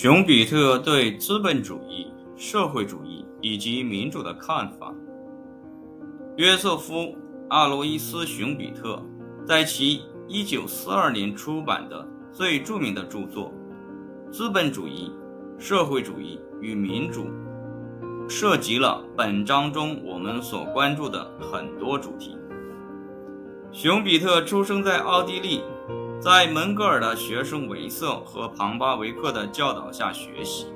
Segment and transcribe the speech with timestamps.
[0.00, 2.06] 熊彼特对资本主义、
[2.36, 4.94] 社会主义以及民主的看法。
[6.36, 6.94] 约瑟夫·
[7.48, 9.04] 阿罗伊斯·熊彼特
[9.44, 13.52] 在其1942年出版的最著名的著作
[14.30, 15.10] 《资本主义、
[15.58, 17.24] 社会主义与民主》，
[18.28, 22.38] 涉及了本章中我们所关注的很多主题。
[23.72, 25.60] 熊彼特出生在奥地利。
[26.20, 30.66] 在门格尔的学生维瑟和庞巴维克的教导下学习，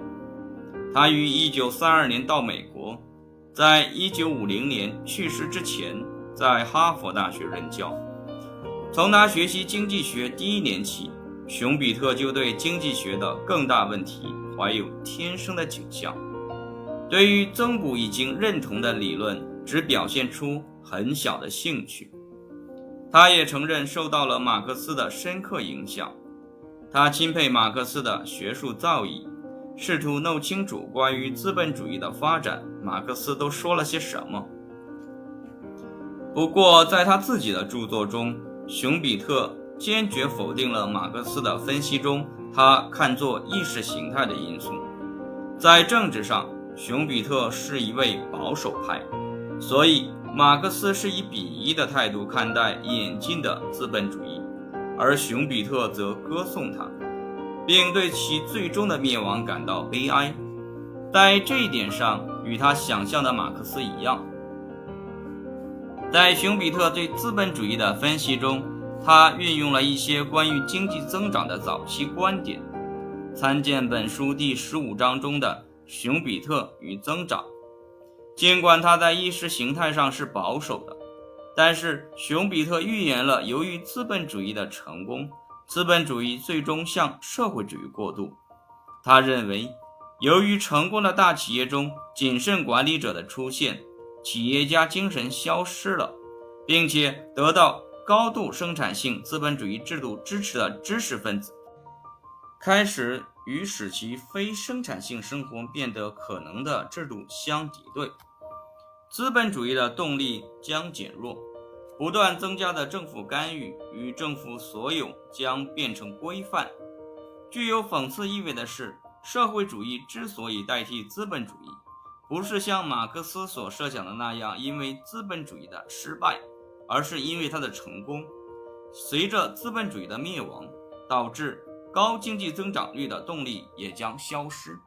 [0.95, 2.97] 他于1932年到美国，
[3.53, 6.01] 在1950年去世之前，
[6.33, 7.93] 在哈佛大学任教。
[8.93, 11.11] 从他学习经济学第一年起，
[11.49, 16.17] 熊彼特就对经济学的更大问题怀有天生的景象，
[17.11, 22.13] 对于增补已经认同的理论，只表现出很小的兴趣。
[23.13, 26.11] 他也承认受到了马克思的深刻影响，
[26.91, 29.29] 他钦佩马克思的学术造诣，
[29.77, 34.43] 试图弄清楚关于资本主义的发展，马克思都说了些什么。
[36.35, 38.35] 不过，在他自己的著作中，
[38.67, 44.73] 熊彼特坚决否定了马克思的分析中他看作意识形态的因素。
[45.59, 49.03] 在政治上，熊彼特是一位保守派，
[49.61, 50.09] 所以。
[50.35, 54.41] 马克思是以鄙夷的态度看待演进的资本主义，
[54.99, 56.91] 而熊彼特则歌颂它，
[57.67, 60.35] 并对其最终的灭亡感到悲哀。
[61.13, 64.25] 在这一点上，与他想象的马克思一样。
[66.11, 68.63] 在熊彼特对资本主义的分析中，
[69.05, 72.59] 他运用了一些关于经济增长的早期观点，
[73.35, 77.45] 参见本书第十五章中的“熊彼特与增长”。
[78.35, 80.97] 尽管他在意识形态上是保守的，
[81.55, 85.31] 但是熊彼特预言了，由于资本主义的成功，
[85.67, 88.33] 资本主义最终向社会主义过渡。
[89.05, 89.69] 他认为，
[90.21, 93.83] 由于成功的大企业中谨慎管理者的出现，
[94.25, 96.15] 企业家精神消失了，
[96.67, 101.53] 并且得到高度生产性资本主义制度支持的知识分子，
[102.61, 103.23] 开始。
[103.47, 108.11] 与使其非生产性生活变得可能的制度相敌对，
[109.11, 111.37] 资本主义的动力将减弱，
[111.99, 116.71] 不断增加的政府干预与政府所有将变成规范。
[117.51, 121.69] 具有讽刺意味的是，社会主义之所以代替资本主义，
[122.29, 126.41] 不是像马克思所设想的那样，因为资本主义的失败，
[126.89, 128.25] 而是因为它的成功。
[128.93, 130.67] 随着资本主义的灭亡，
[131.09, 131.63] 导致。
[131.93, 134.79] 高经济增长率的动力也将消失。